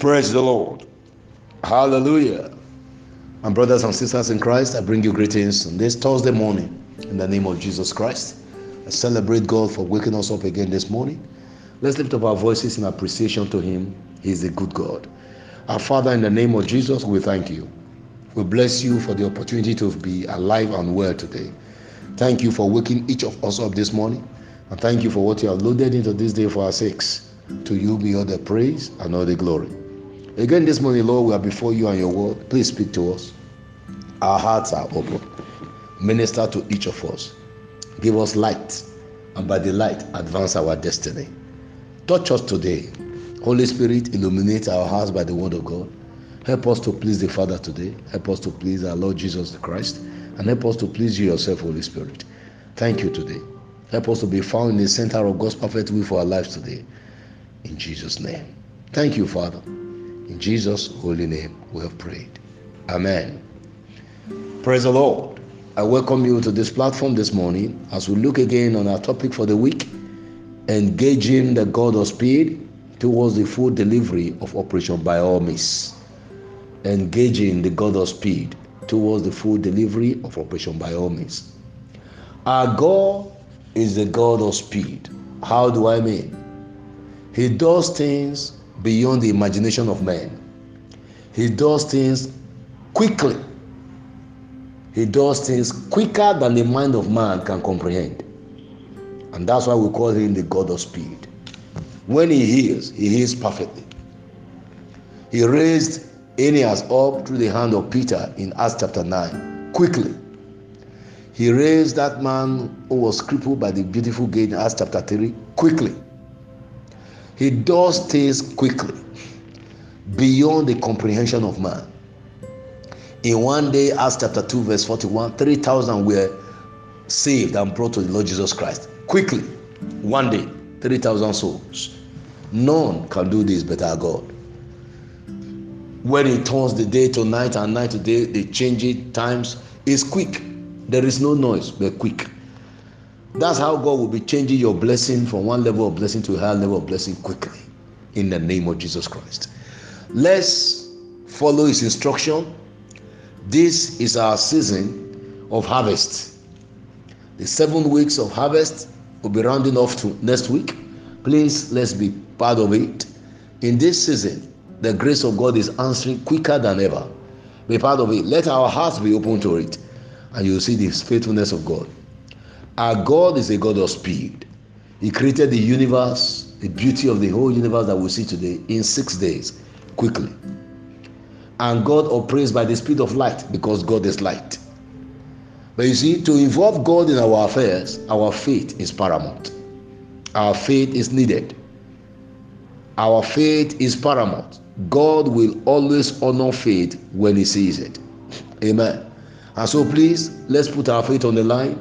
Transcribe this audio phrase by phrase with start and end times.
[0.00, 0.86] Praise the Lord.
[1.62, 2.56] Hallelujah.
[3.42, 7.18] My brothers and sisters in Christ, I bring you greetings on this Thursday morning in
[7.18, 8.36] the name of Jesus Christ.
[8.86, 11.22] I celebrate God for waking us up again this morning.
[11.82, 13.94] Let's lift up our voices in appreciation to Him.
[14.22, 15.06] He is a good God.
[15.68, 17.70] Our Father, in the name of Jesus, we thank you.
[18.34, 21.52] We bless you for the opportunity to be alive and well today.
[22.16, 24.26] Thank you for waking each of us up this morning.
[24.70, 27.34] And thank you for what you have loaded into this day for our sakes.
[27.66, 29.68] To you be all the praise and all the glory.
[30.40, 32.48] Again, this morning, Lord, we are before you and your word.
[32.48, 33.30] Please speak to us.
[34.22, 35.20] Our hearts are open.
[36.00, 37.34] Minister to each of us.
[38.00, 38.82] Give us light,
[39.36, 41.28] and by the light, advance our destiny.
[42.06, 42.88] Touch us today.
[43.44, 45.92] Holy Spirit, illuminate our hearts by the word of God.
[46.46, 47.94] Help us to please the Father today.
[48.10, 49.98] Help us to please our Lord Jesus Christ.
[49.98, 52.24] And help us to please you yourself, Holy Spirit.
[52.76, 53.42] Thank you today.
[53.90, 56.56] Help us to be found in the center of God's perfect will for our lives
[56.56, 56.82] today.
[57.64, 58.56] In Jesus' name.
[58.94, 59.60] Thank you, Father.
[60.30, 62.38] In Jesus' holy name, we have prayed.
[62.88, 63.42] Amen.
[64.62, 65.40] Praise the Lord.
[65.76, 69.34] I welcome you to this platform this morning as we look again on our topic
[69.34, 69.88] for the week
[70.68, 72.64] engaging the God of speed
[73.00, 75.96] towards the full delivery of Operation by all means.
[76.84, 78.54] Engaging the God of speed
[78.86, 81.52] towards the full delivery of Operation by all means.
[82.46, 83.32] Our God
[83.74, 85.08] is the God of speed.
[85.42, 86.36] How do I mean?
[87.34, 90.36] He does things beyond the imagination of man.
[91.34, 92.32] He does things
[92.94, 93.36] quickly.
[94.94, 98.22] He does things quicker than the mind of man can comprehend.
[99.32, 101.28] And that's why we call him the God of speed.
[102.06, 103.84] When he heals, he heals perfectly.
[105.30, 106.06] He raised
[106.38, 110.14] Aeneas up through the hand of Peter in Acts chapter 9 quickly.
[111.32, 115.34] He raised that man who was crippled by the beautiful gate in Acts chapter 3
[115.54, 115.94] quickly.
[117.40, 118.94] He does things quickly
[120.14, 121.90] beyond the comprehension of man.
[123.22, 126.38] In one day, Acts chapter 2, verse 41, 3,000 were
[127.06, 128.90] saved and brought to the Lord Jesus Christ.
[129.06, 129.40] Quickly,
[130.02, 130.46] one day,
[130.82, 131.96] 3,000 souls.
[132.52, 134.22] None can do this but our God.
[136.02, 139.56] When He turns the day to night and night to day, they change it times.
[139.86, 140.42] It's quick.
[140.90, 142.28] There is no noise, but quick.
[143.34, 146.38] That's how God will be changing your blessing from one level of blessing to a
[146.38, 147.58] higher level of blessing quickly
[148.14, 149.48] in the name of Jesus Christ.
[150.10, 150.88] Let's
[151.28, 152.54] follow His instruction.
[153.46, 156.38] This is our season of harvest.
[157.38, 158.88] The seven weeks of harvest
[159.22, 160.76] will be rounding off to next week.
[161.22, 163.06] Please let's be part of it.
[163.62, 167.08] In this season, the grace of God is answering quicker than ever.
[167.68, 168.24] Be part of it.
[168.24, 169.78] Let our hearts be open to it,
[170.32, 171.88] and you'll see the faithfulness of God.
[172.80, 174.46] Our God is a God of speed.
[175.02, 178.82] He created the universe, the beauty of the whole universe that we see today, in
[178.84, 179.60] six days,
[179.98, 180.32] quickly.
[181.58, 184.56] And God operates by the speed of light because God is light.
[185.76, 189.52] But you see, to involve God in our affairs, our faith is paramount.
[190.34, 191.54] Our faith is needed.
[192.96, 194.58] Our faith is paramount.
[194.88, 197.98] God will always honor faith when He sees it.
[198.64, 199.04] Amen.
[199.56, 201.78] And so, please, let's put our faith on the line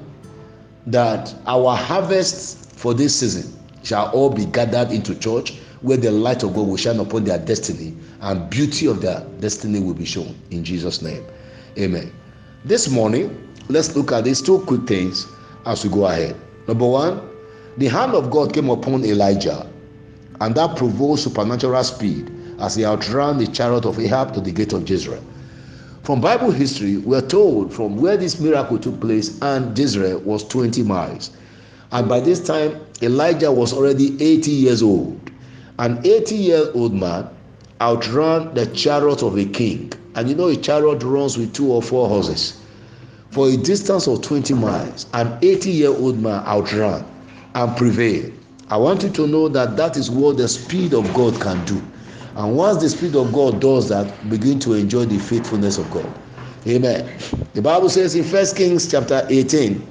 [0.88, 3.54] that our harvests for this season
[3.84, 7.40] shall all be gathered into church where the light of God will shine upon their
[7.40, 11.24] destiny and beauty of their destiny will be shown in Jesus' name.
[11.78, 12.12] Amen.
[12.66, 15.28] This morning, let's look at these two quick things
[15.66, 16.36] as we go ahead.
[16.68, 17.22] Number one,
[17.78, 19.70] the hand of God came upon Elijah,
[20.42, 22.30] and that provoked supernatural speed
[22.60, 25.24] as he outran the chariot of Ahab to the gate of Jezreel.
[26.10, 30.44] From Bible history, we are told from where this miracle took place, and Jezreel was
[30.44, 31.30] 20 miles.
[31.92, 35.30] And by this time, Elijah was already 80 years old.
[35.78, 37.30] An 80 year old man
[37.80, 39.94] outran the chariot of a king.
[40.16, 42.60] And you know, a chariot runs with two or four horses.
[43.30, 47.06] For a distance of 20 miles, an 80 year old man outran
[47.54, 48.34] and prevailed.
[48.72, 51.80] I want you to know that that is what the speed of God can do.
[52.40, 56.18] And once the Spirit of God does that, begin to enjoy the faithfulness of God.
[56.66, 57.14] Amen.
[57.54, 59.86] The Bible says in First Kings chapter 18,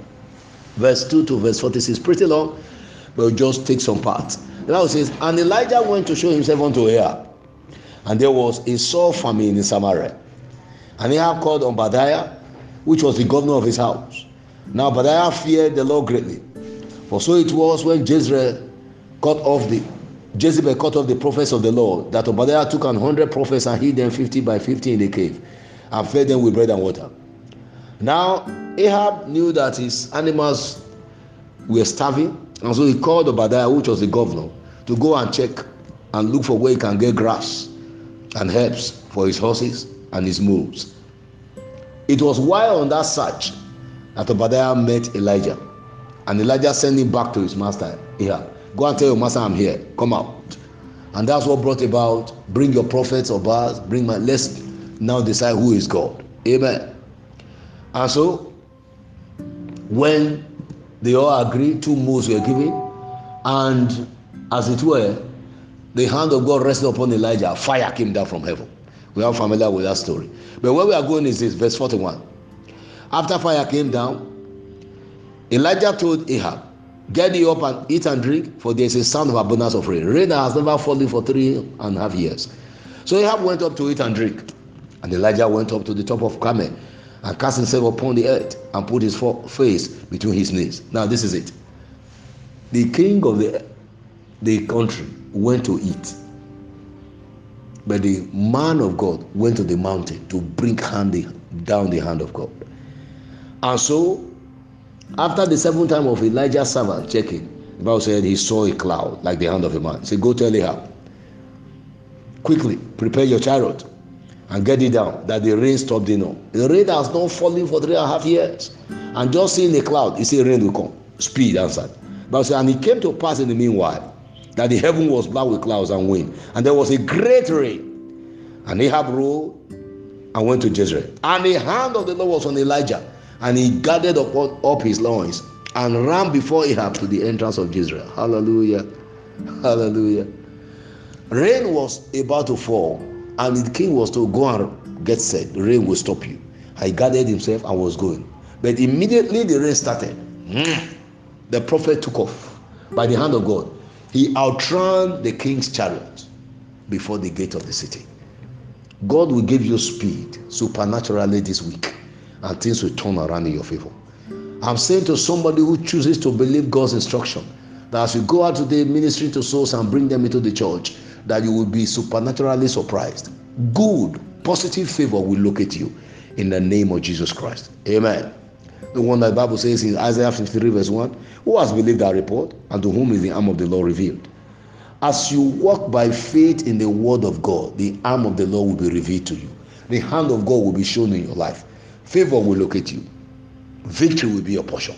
[0.77, 2.59] verse 2 to verse 46, pretty long,
[3.15, 4.37] but we'll just take some parts.
[4.37, 7.29] The Bible says, And Elijah went to show himself unto Ahab,
[8.07, 10.19] and there was a sore famine in Samaria.
[11.01, 12.31] And Ahab called Obadiah,
[12.87, 14.25] which was the governor of his house.
[14.73, 16.43] Now Obadiah feared the Lord greatly,
[17.11, 18.71] for so it was when Jezreel
[19.21, 19.83] cut off the
[20.39, 23.81] Jezebel cut off the prophets of the Lord, that Obadiah took an hundred prophets and
[23.83, 25.41] hid them fifty by fifty in the cave,
[25.91, 27.11] and fed them with bread and water.
[28.01, 28.47] Now
[28.79, 30.85] Ahab knew that his animals
[31.69, 34.49] were starving, and so he called Obadiah, which was the governor,
[34.87, 35.51] to go and check
[36.15, 37.69] and look for where he can get grass
[38.37, 40.95] and herbs for his horses and his mules.
[42.07, 43.53] It was while on that search
[44.15, 45.59] that Obadiah met Elijah,
[46.27, 47.99] and Elijah sent him back to his master.
[48.19, 48.45] Yeah,
[48.77, 49.85] go and tell your master I'm here.
[49.99, 50.57] Come out.
[51.15, 54.61] And that's what brought about bring your prophets or bars, bring my let's
[55.01, 56.25] now decide who is God.
[56.47, 56.95] Amen.
[57.95, 58.53] And so
[59.89, 60.45] when
[61.03, 62.73] they all agreed, two moves were given,
[63.45, 64.07] and
[64.53, 65.23] as it were,
[65.95, 67.55] the hand of God rested upon Elijah.
[67.57, 68.71] Fire came down from heaven.
[69.15, 70.31] We are familiar with that story.
[70.61, 72.23] But where we are going is this, verse 41.
[73.13, 74.27] After fire came down,
[75.51, 76.68] Elijah told Ahab,
[77.13, 79.89] Get thee up and eat and drink, for there is a sound of abundance of
[79.89, 80.05] rain.
[80.05, 82.49] Rain has never fallen for three and a half years.
[83.05, 84.43] So Ahab went up to eat and drink.
[85.03, 86.71] And Elijah went up to the top of Carmel
[87.23, 89.17] and cast himself upon the earth and put his
[89.49, 90.83] face between his knees.
[90.93, 91.53] Now, this is it.
[92.73, 93.65] The king of the,
[94.43, 96.15] the country went to eat.
[97.87, 101.13] But the man of God went to the mountain to bring hand
[101.65, 102.51] down the hand of God.
[103.63, 104.28] And so,
[105.17, 107.47] after the seventh time of Elijah's servant checking,
[107.79, 110.01] the Bible said he saw a cloud like the hand of a man.
[110.01, 110.93] He said, Go tell Ahab,
[112.43, 113.85] quickly prepare your chariot
[114.51, 116.39] and get it down that the rain stopped you know.
[116.53, 118.77] The rain has not fallen for three and a half years.
[118.89, 120.97] And just seeing the cloud, he said rain will come.
[121.19, 121.91] Speed answered.
[122.31, 124.15] But said, and it came to pass in the meanwhile
[124.57, 127.85] that the heaven was black with clouds and wind, and there was a great rain.
[128.67, 131.11] And Ahab rose and went to Jezreel.
[131.25, 133.03] And the hand of the Lord was on Elijah,
[133.41, 135.43] and he gathered up, up his loins
[135.75, 138.09] and ran before Ahab to the entrance of Jezreel.
[138.11, 138.87] Hallelujah.
[139.63, 140.27] Hallelujah.
[141.31, 142.99] Rain was about to fall,
[143.39, 145.49] and the king was to go and get set.
[145.55, 146.41] Rain will stop you.
[146.83, 148.31] He gathered himself and was going.
[148.63, 150.17] But immediately the rain started.
[151.51, 152.61] The prophet took off
[152.93, 153.71] by the hand of God
[154.13, 156.25] he outran the king's chariot
[156.89, 158.07] before the gate of the city.
[159.07, 161.95] God will give you speed supernaturally this week,
[162.43, 163.91] and things will turn around in your favor.
[164.63, 167.47] I'm saying to somebody who chooses to believe God's instruction
[167.91, 170.95] that as you go out today ministering to souls and bring them into the church,
[171.27, 173.31] that you will be supernaturally surprised.
[173.73, 175.95] Good, positive favor will locate you
[176.37, 177.71] in the name of Jesus Christ.
[177.89, 178.33] Amen.
[178.95, 182.15] The one that the Bible says in Isaiah 53, verse 1 Who has believed our
[182.15, 184.29] report, and to whom is the arm of the Lord revealed?
[185.03, 188.69] As you walk by faith in the word of God, the arm of the Lord
[188.69, 189.49] will be revealed to you.
[189.89, 191.65] The hand of God will be shown in your life.
[192.09, 193.07] Favor will locate you.
[193.85, 194.97] Victory will be your portion.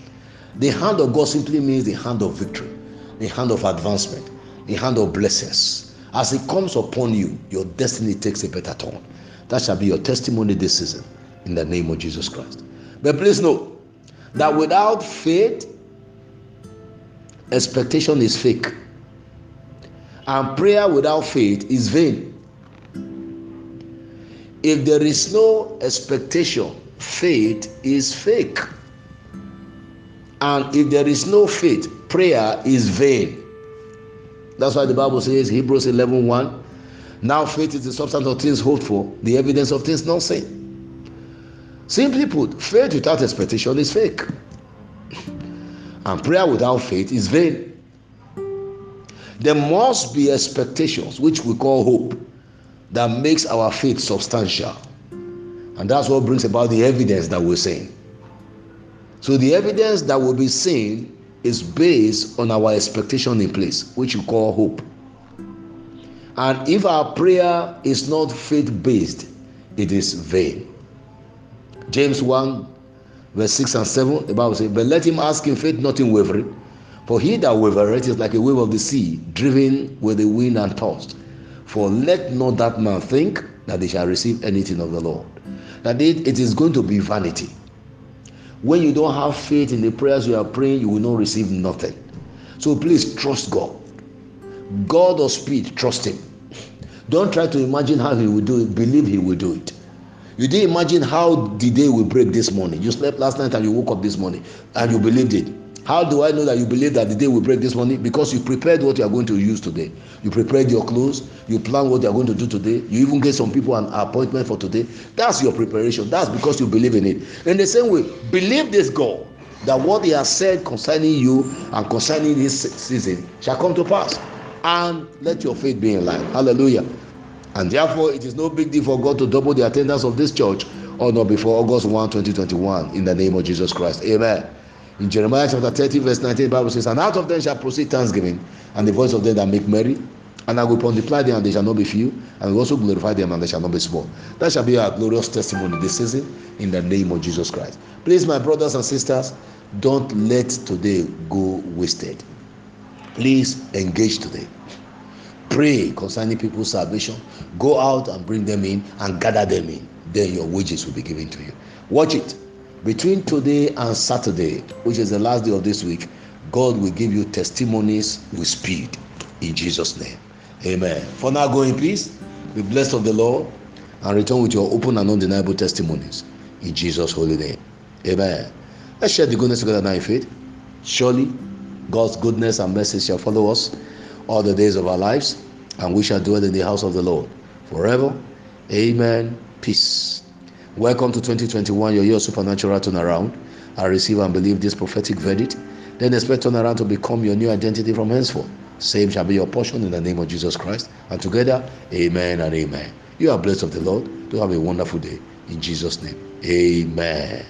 [0.54, 2.70] The hand of God simply means the hand of victory,
[3.18, 4.30] the hand of advancement,
[4.68, 5.96] the hand of blessings.
[6.14, 9.04] As it comes upon you, your destiny takes a better turn.
[9.48, 11.04] That shall be your testimony this season
[11.46, 12.62] in the name of Jesus Christ.
[13.02, 13.76] But please know
[14.34, 15.66] that without faith,
[17.50, 18.72] expectation is fake.
[20.28, 22.40] And prayer without faith is vain.
[24.62, 28.58] If there is no expectation, faith is fake.
[30.40, 33.42] And if there is no faith, prayer is vain.
[34.58, 36.64] That's why the Bible says, Hebrews 11 1,
[37.22, 40.58] now faith is the substance of things hoped for, the evidence of things not seen.
[41.86, 44.22] Simply put, faith without expectation is fake.
[46.06, 47.78] And prayer without faith is vain.
[49.38, 52.18] There must be expectations, which we call hope,
[52.92, 54.74] that makes our faith substantial.
[55.80, 57.90] And that's what brings about the evidence that we're saying.
[59.22, 64.14] So the evidence that we'll be seen is based on our expectation in place, which
[64.14, 64.82] we call hope.
[66.36, 69.30] And if our prayer is not faith based,
[69.78, 70.70] it is vain.
[71.88, 72.66] James 1,
[73.34, 76.12] verse 6 and 7, the Bible says, But let him ask in faith, not in
[76.12, 76.54] wavering.
[77.06, 80.58] For he that wavereth is like a wave of the sea, driven with the wind
[80.58, 81.16] and tossed.
[81.64, 85.24] For let not that man think that they shall receive anything of the Lord.
[85.84, 87.48] That it, it is going to be vanity.
[88.62, 91.52] When you don't have faith in the prayers you are praying, you will not receive
[91.52, 91.94] nothing.
[92.58, 93.76] So please trust God.
[94.88, 96.18] God of speed, trust Him.
[97.10, 99.72] Don't try to imagine how He will do it, believe He will do it.
[100.36, 102.82] You didn't imagine how the day will break this morning.
[102.82, 105.46] You slept last night and you woke up this morning and you believed it.
[105.84, 108.02] How do I know that you believe that the day will break this morning?
[108.02, 109.90] Because you prepared what you are going to use today.
[110.22, 111.28] You prepared your clothes.
[111.48, 112.84] You plan what you are going to do today.
[112.88, 114.82] You even get some people an appointment for today.
[115.16, 116.10] That's your preparation.
[116.10, 117.46] That's because you believe in it.
[117.46, 119.26] In the same way, believe this God
[119.64, 124.18] that what He has said concerning you and concerning this season shall come to pass.
[124.62, 126.20] And let your faith be in line.
[126.32, 126.84] Hallelujah.
[127.54, 130.32] And therefore, it is no big deal for God to double the attendance of this
[130.32, 130.66] church
[130.98, 134.04] or not before August 1, 2021, in the name of Jesus Christ.
[134.04, 134.46] Amen.
[135.00, 137.90] In Jeremiah chapter 30, verse 19, the Bible says, And out of them shall proceed
[137.90, 138.38] thanksgiving,
[138.74, 139.96] and the voice of them that make merry,
[140.46, 143.32] And I will multiply them and they shall not be few, and also glorify them
[143.32, 144.08] and they shall not be small.
[144.40, 146.26] That shall be our glorious testimony this season
[146.58, 147.78] in the name of Jesus Christ.
[148.04, 149.32] Please, my brothers and sisters,
[149.78, 152.22] don't let today go wasted.
[153.14, 154.46] Please engage today.
[155.50, 157.14] Pray concerning people's salvation.
[157.58, 159.88] Go out and bring them in and gather them in.
[160.12, 161.52] Then your wages will be given to you.
[161.90, 162.34] Watch it.
[162.84, 166.08] Between today and Saturday, which is the last day of this week,
[166.50, 168.96] God will give you testimonies with speed
[169.42, 170.18] in Jesus' name.
[170.64, 171.04] Amen.
[171.16, 172.16] For now, go in peace.
[172.54, 173.46] Be blessed of the Lord
[174.02, 176.24] and return with your open and undeniable testimonies
[176.62, 177.58] in Jesus' holy name.
[178.06, 178.50] Amen.
[179.00, 180.30] Let's share the goodness together now in faith.
[180.82, 181.30] Surely,
[181.90, 183.76] God's goodness and mercy shall follow us
[184.26, 185.42] all the days of our lives,
[185.78, 187.28] and we shall dwell in the house of the Lord
[187.66, 188.18] forever.
[188.70, 189.38] Amen.
[189.60, 190.22] Peace.
[190.76, 193.36] Welcome to 2021, your year of supernatural turnaround.
[193.76, 195.56] I receive and believe this prophetic verdict.
[195.98, 198.48] Then expect turnaround to become your new identity from henceforth.
[198.78, 200.88] Same shall be your portion in the name of Jesus Christ.
[201.10, 202.94] And together, amen and amen.
[203.18, 204.30] You are blessed of the Lord.
[204.30, 205.20] Do have a wonderful day.
[205.48, 207.44] In Jesus' name, amen.